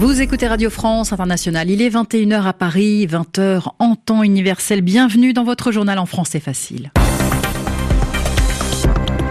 [0.00, 1.68] Vous écoutez Radio France Internationale.
[1.70, 4.80] Il est 21h à Paris, 20h en temps universel.
[4.80, 6.92] Bienvenue dans votre journal en français facile.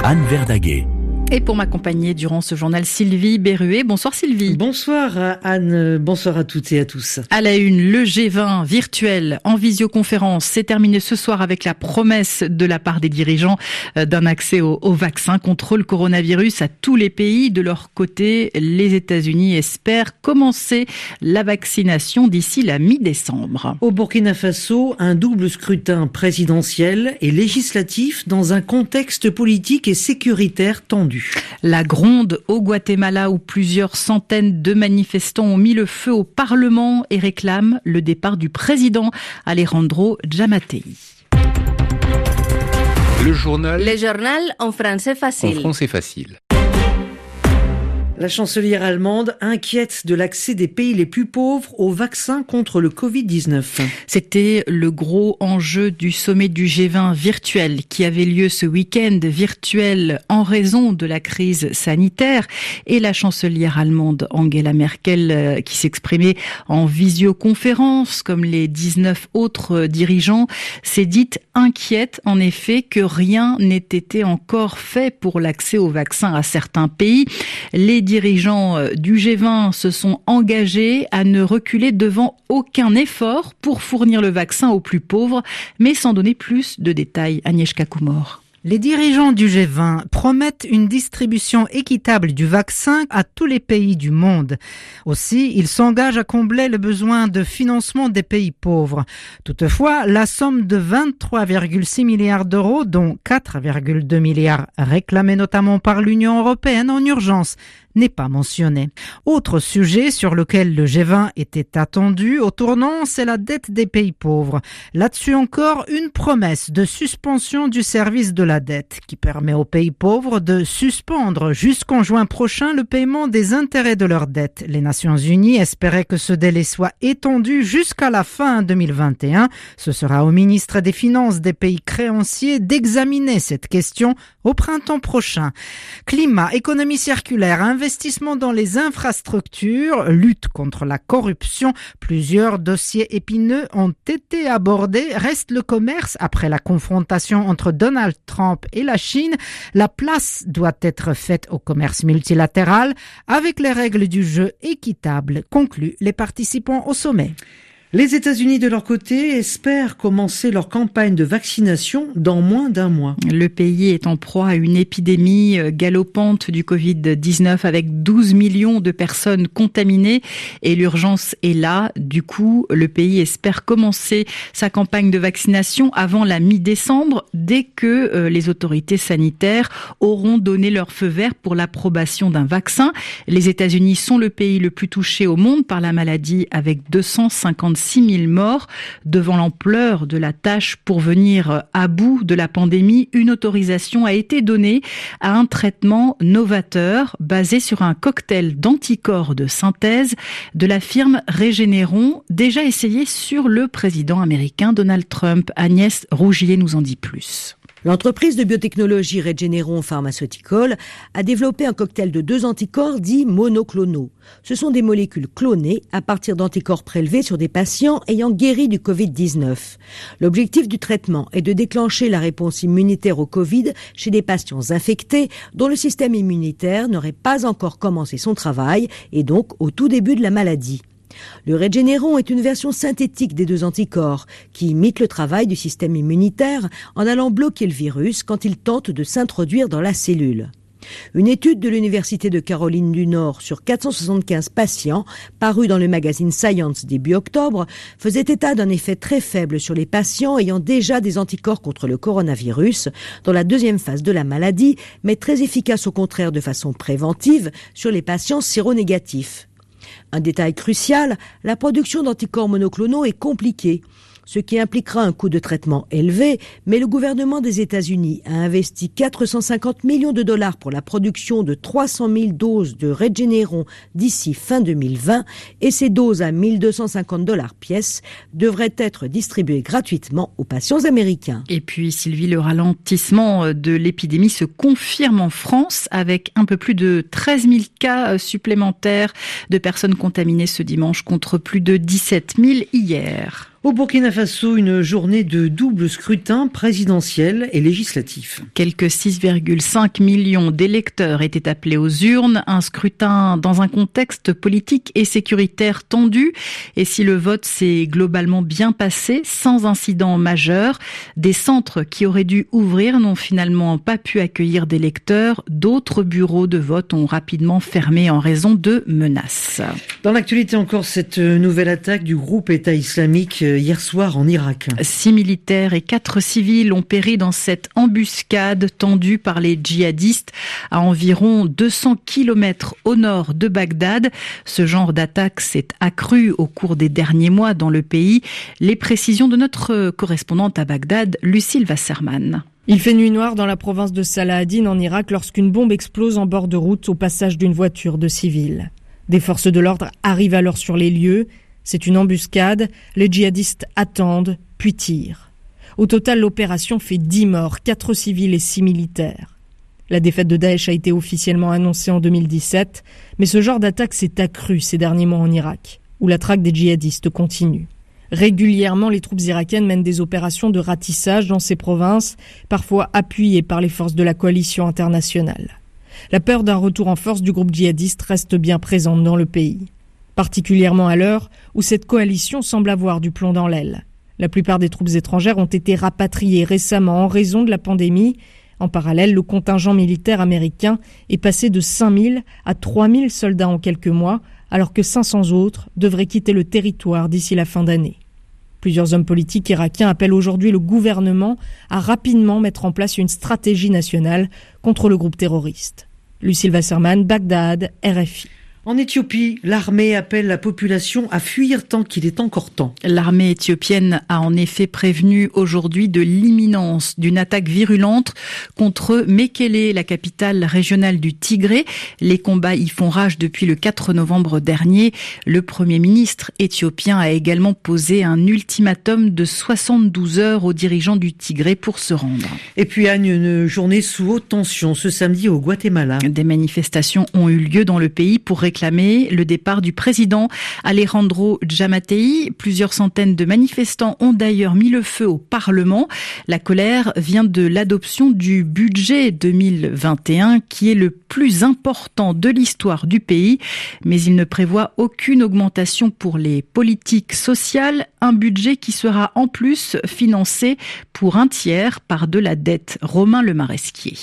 [0.03, 0.85] Anne Verdaguet.
[1.29, 3.83] Et pour m'accompagner durant ce journal, Sylvie Berruet.
[3.83, 4.55] Bonsoir Sylvie.
[4.55, 7.19] Bonsoir Anne, bonsoir à toutes et à tous.
[7.31, 12.45] À la une, le G20 virtuel en visioconférence s'est terminé ce soir avec la promesse
[12.47, 13.57] de la part des dirigeants
[13.97, 17.51] euh, d'un accès au, vaccin contre le coronavirus à tous les pays.
[17.51, 20.85] De leur côté, les États-Unis espèrent commencer
[21.19, 23.75] la vaccination d'ici la mi-décembre.
[23.81, 30.83] Au Burkina Faso, un double scrutin présidentiel et législatif dans un contexte politique et sécuritaire
[30.83, 31.16] tendu.
[31.63, 37.05] La gronde au Guatemala où plusieurs centaines de manifestants ont mis le feu au Parlement
[37.09, 39.11] et réclament le départ du président
[39.45, 40.83] Alejandro Giammattei.
[43.25, 43.83] Le journal.
[43.83, 45.57] Le journal en français facile.
[45.57, 46.39] En français facile.
[48.19, 52.89] La chancelière allemande inquiète de l'accès des pays les plus pauvres au vaccin contre le
[52.89, 53.63] Covid-19.
[54.07, 60.19] C'était le gros enjeu du sommet du G20 virtuel qui avait lieu ce week-end virtuel
[60.29, 62.47] en raison de la crise sanitaire
[62.87, 66.37] et la chancelière allemande Angela Merkel euh, qui s'exprimait
[66.67, 70.47] en visioconférence comme les 19 autres dirigeants
[70.81, 76.33] s'est dite inquiète en effet que rien n'ait été encore fait pour l'accès au vaccin
[76.33, 77.25] à certains pays.
[77.73, 83.81] Les dirigeants euh, du G20 se sont engagés à ne reculer devant aucun effort pour
[83.81, 85.43] fournir le vaccin aux plus pauvres,
[85.77, 87.41] mais sans donner plus de détails.
[87.43, 88.41] Agnieszka Kumor.
[88.63, 94.11] Les dirigeants du G20 promettent une distribution équitable du vaccin à tous les pays du
[94.11, 94.57] monde.
[95.05, 99.05] Aussi, ils s'engagent à combler le besoin de financement des pays pauvres.
[99.45, 106.89] Toutefois, la somme de 23,6 milliards d'euros, dont 4,2 milliards réclamés notamment par l'Union européenne
[106.89, 107.55] en urgence,
[107.97, 108.89] n'est pas mentionné.
[109.25, 114.13] Autre sujet sur lequel le G20 était attendu au tournant, c'est la dette des pays
[114.13, 114.61] pauvres.
[114.93, 119.91] Là-dessus encore, une promesse de suspension du service de la dette qui permet aux pays
[119.91, 124.63] pauvres de suspendre jusqu'en juin prochain le paiement des intérêts de leur dette.
[124.67, 129.49] Les Nations Unies espéraient que ce délai soit étendu jusqu'à la fin 2021.
[129.75, 135.51] Ce sera au ministre des Finances des pays créanciers d'examiner cette question au printemps prochain.
[136.05, 137.86] Climat, économie circulaire, investissement
[138.37, 145.07] dans les infrastructures, lutte contre la corruption, plusieurs dossiers épineux ont été abordés.
[145.15, 149.35] Reste le commerce après la confrontation entre Donald Trump et la Chine.
[149.73, 152.93] La place doit être faite au commerce multilatéral
[153.25, 157.35] avec les règles du jeu équitables, concluent les participants au sommet.
[157.93, 163.15] Les États-Unis, de leur côté, espèrent commencer leur campagne de vaccination dans moins d'un mois.
[163.31, 168.81] Le pays est en proie à une épidémie euh, galopante du Covid-19 avec 12 millions
[168.81, 170.21] de personnes contaminées
[170.63, 171.93] et l'urgence est là.
[171.95, 177.87] Du coup, le pays espère commencer sa campagne de vaccination avant la mi-décembre dès que
[178.13, 182.91] euh, les autorités sanitaires auront donné leur feu vert pour l'approbation d'un vaccin.
[183.27, 187.76] Les États-Unis sont le pays le plus touché au monde par la maladie avec 250
[187.77, 188.67] 6 000 morts.
[189.05, 194.13] Devant l'ampleur de la tâche pour venir à bout de la pandémie, une autorisation a
[194.13, 194.81] été donnée
[195.21, 200.15] à un traitement novateur basé sur un cocktail d'anticorps de synthèse
[200.55, 205.51] de la firme Régénéron, déjà essayé sur le président américain Donald Trump.
[205.55, 207.57] Agnès Rougier nous en dit plus.
[207.87, 210.77] L'entreprise de biotechnologie Regeneron Pharmaceutical
[211.13, 214.09] a développé un cocktail de deux anticorps dits monoclonaux.
[214.43, 218.79] Ce sont des molécules clonées à partir d'anticorps prélevés sur des patients ayant guéri du
[218.79, 219.77] Covid-19.
[220.19, 225.29] L'objectif du traitement est de déclencher la réponse immunitaire au Covid chez des patients infectés
[225.53, 230.15] dont le système immunitaire n'aurait pas encore commencé son travail et donc au tout début
[230.15, 230.81] de la maladie.
[231.45, 235.95] Le Regeneron est une version synthétique des deux anticorps qui imite le travail du système
[235.95, 240.51] immunitaire en allant bloquer le virus quand il tente de s'introduire dans la cellule.
[241.13, 245.05] Une étude de l'Université de Caroline du Nord sur 475 patients,
[245.39, 247.65] parue dans le magazine Science début octobre,
[247.97, 251.97] faisait état d'un effet très faible sur les patients ayant déjà des anticorps contre le
[251.97, 252.89] coronavirus
[253.23, 257.51] dans la deuxième phase de la maladie, mais très efficace au contraire de façon préventive
[257.73, 259.47] sur les patients séronégatifs.
[260.11, 263.81] Un détail crucial, la production d'anticorps monoclonaux est compliquée.
[264.27, 268.89] Ce qui impliquera un coût de traitement élevé, mais le gouvernement des États-Unis a investi
[268.89, 273.65] 450 millions de dollars pour la production de 300 000 doses de Regeneron
[273.95, 275.23] d'ici fin 2020
[275.61, 278.01] et ces doses à 1250 dollars pièce
[278.33, 281.43] devraient être distribuées gratuitement aux patients américains.
[281.47, 286.75] Et puis Sylvie, le ralentissement de l'épidémie se confirme en France avec un peu plus
[286.75, 289.13] de 13 000 cas supplémentaires
[289.49, 293.56] de personnes contaminées ce dimanche contre plus de 17 000 hier.
[293.67, 298.41] Au Burkina Faso, une journée de double scrutin présidentiel et législatif.
[298.53, 305.03] Quelques 6,5 millions d'électeurs étaient appelés aux urnes, un scrutin dans un contexte politique et
[305.03, 306.31] sécuritaire tendu.
[306.77, 310.79] Et si le vote s'est globalement bien passé, sans incident majeur,
[311.17, 315.43] des centres qui auraient dû ouvrir n'ont finalement pas pu accueillir d'électeurs.
[315.49, 319.59] D'autres bureaux de vote ont rapidement fermé en raison de menaces.
[320.03, 324.69] Dans l'actualité encore, cette nouvelle attaque du groupe État islamique hier soir en Irak.
[324.81, 330.31] Six militaires et quatre civils ont péri dans cette embuscade tendue par les djihadistes
[330.71, 334.11] à environ 200 kilomètres au nord de Bagdad.
[334.45, 338.21] Ce genre d'attaque s'est accru au cours des derniers mois dans le pays.
[338.59, 342.43] Les précisions de notre correspondante à Bagdad, Lucille Wasserman.
[342.69, 346.25] Il fait nuit noire dans la province de Salahaddin en Irak lorsqu'une bombe explose en
[346.25, 348.71] bord de route au passage d'une voiture de civils.
[349.07, 351.27] Des forces de l'ordre arrivent alors sur les lieux
[351.67, 355.31] c'est une embuscade, les djihadistes attendent, puis tirent.
[355.77, 359.37] Au total, l'opération fait 10 morts, 4 civils et 6 militaires.
[359.89, 362.85] La défaite de Daesh a été officiellement annoncée en 2017,
[363.19, 366.55] mais ce genre d'attaque s'est accru ces derniers mois en Irak, où la traque des
[366.55, 367.67] djihadistes continue.
[368.13, 372.15] Régulièrement, les troupes irakiennes mènent des opérations de ratissage dans ces provinces,
[372.47, 375.59] parfois appuyées par les forces de la coalition internationale.
[376.13, 379.67] La peur d'un retour en force du groupe djihadiste reste bien présente dans le pays
[380.17, 383.85] particulièrement à l'heure où cette coalition semble avoir du plomb dans l'aile.
[384.17, 388.17] La plupart des troupes étrangères ont été rapatriées récemment en raison de la pandémie.
[388.59, 390.79] En parallèle, le contingent militaire américain
[391.09, 394.19] est passé de 5000 à 3000 soldats en quelques mois,
[394.49, 397.99] alors que 500 autres devraient quitter le territoire d'ici la fin d'année.
[398.59, 401.37] Plusieurs hommes politiques irakiens appellent aujourd'hui le gouvernement
[401.69, 404.31] à rapidement mettre en place une stratégie nationale
[404.63, 405.87] contre le groupe terroriste.
[406.21, 408.27] Lucille Wasserman, Bagdad, RFI.
[408.67, 412.75] En Éthiopie, l'armée appelle la population à fuir tant qu'il est encore temps.
[412.83, 418.13] L'armée éthiopienne a en effet prévenu aujourd'hui de l'imminence d'une attaque virulente
[418.57, 421.63] contre Mekele, la capitale régionale du Tigré.
[422.01, 424.91] Les combats y font rage depuis le 4 novembre dernier.
[425.25, 431.13] Le premier ministre éthiopien a également posé un ultimatum de 72 heures aux dirigeants du
[431.13, 432.27] Tigré pour se rendre.
[432.57, 435.99] Et puis Anne, une journée sous haute tension ce samedi au Guatemala.
[435.99, 440.29] Des manifestations ont eu lieu dans le pays pour réclamer le départ du président
[440.63, 442.31] Alejandro Jamatei.
[442.37, 445.87] Plusieurs centaines de manifestants ont d'ailleurs mis le feu au Parlement.
[446.27, 452.87] La colère vient de l'adoption du budget 2021 qui est le plus important de l'histoire
[452.87, 453.39] du pays,
[453.85, 459.27] mais il ne prévoit aucune augmentation pour les politiques sociales, un budget qui sera en
[459.27, 460.57] plus financé
[460.93, 462.77] pour un tiers par de la dette.
[462.81, 463.95] Romain Le Maresquier.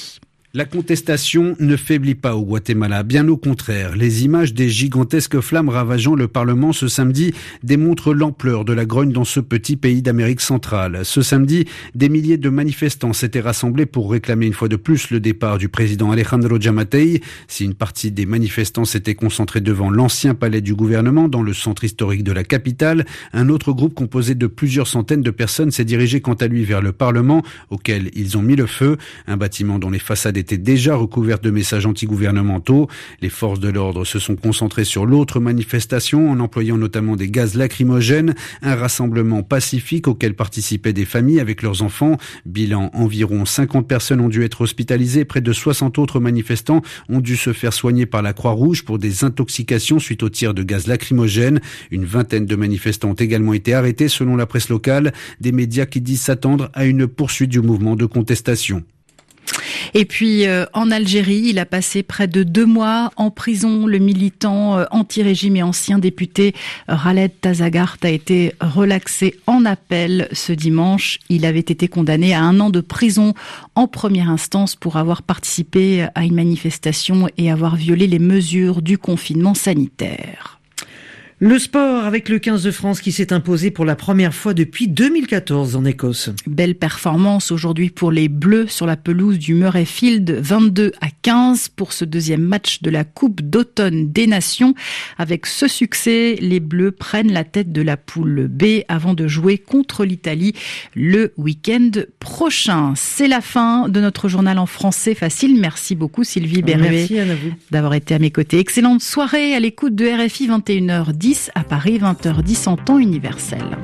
[0.57, 3.97] La contestation ne faiblit pas au Guatemala, bien au contraire.
[3.97, 7.35] Les images des gigantesques flammes ravageant le Parlement ce samedi
[7.65, 11.05] démontrent l'ampleur de la grogne dans ce petit pays d'Amérique centrale.
[11.05, 11.65] Ce samedi,
[11.97, 15.69] des milliers de manifestants s'étaient rassemblés pour réclamer une fois de plus le départ du
[15.69, 17.21] président Alejandro Yamatei.
[17.49, 21.83] Si une partie des manifestants s'était concentrée devant l'ancien palais du gouvernement dans le centre
[21.83, 26.21] historique de la capitale, un autre groupe composé de plusieurs centaines de personnes s'est dirigé
[26.21, 29.91] quant à lui vers le Parlement, auquel ils ont mis le feu, un bâtiment dont
[29.91, 32.87] les façades était déjà recouverte de messages antigouvernementaux.
[33.23, 37.55] Les forces de l'ordre se sont concentrées sur l'autre manifestation en employant notamment des gaz
[37.55, 42.19] lacrymogènes, un rassemblement pacifique auquel participaient des familles avec leurs enfants.
[42.45, 47.37] Bilan, environ 50 personnes ont dû être hospitalisées, près de 60 autres manifestants ont dû
[47.37, 51.61] se faire soigner par la Croix-Rouge pour des intoxications suite aux tirs de gaz lacrymogène.
[51.91, 56.03] Une vingtaine de manifestants ont également été arrêtés selon la presse locale, des médias qui
[56.03, 58.85] disent s'attendre à une poursuite du mouvement de contestation.
[59.93, 63.87] Et puis euh, en Algérie, il a passé près de deux mois en prison.
[63.87, 66.55] Le militant euh, anti-régime et ancien député
[66.89, 71.19] Khaled Tazagart a été relaxé en appel ce dimanche.
[71.29, 73.35] Il avait été condamné à un an de prison
[73.75, 78.99] en première instance pour avoir participé à une manifestation et avoir violé les mesures du
[78.99, 80.61] confinement sanitaire.
[81.47, 84.89] Le sport avec le 15 de France qui s'est imposé pour la première fois depuis
[84.89, 86.31] 2014 en Écosse.
[86.47, 91.93] Belle performance aujourd'hui pour les Bleus sur la pelouse du Murrayfield, 22 à 15 pour
[91.93, 94.75] ce deuxième match de la Coupe d'automne des Nations.
[95.19, 99.59] Avec ce succès, les Bleus prennent la tête de la poule B avant de jouer
[99.59, 100.55] contre l'Italie
[100.95, 102.95] le week-end prochain.
[102.97, 105.61] C'est la fin de notre journal en français facile.
[105.61, 107.07] Merci beaucoup Sylvie Berruet
[107.71, 108.61] d'avoir été à mes côtés.
[108.61, 113.77] Excellente soirée à l'écoute de RFI 21h10 à Paris, 20h10 en temps universel.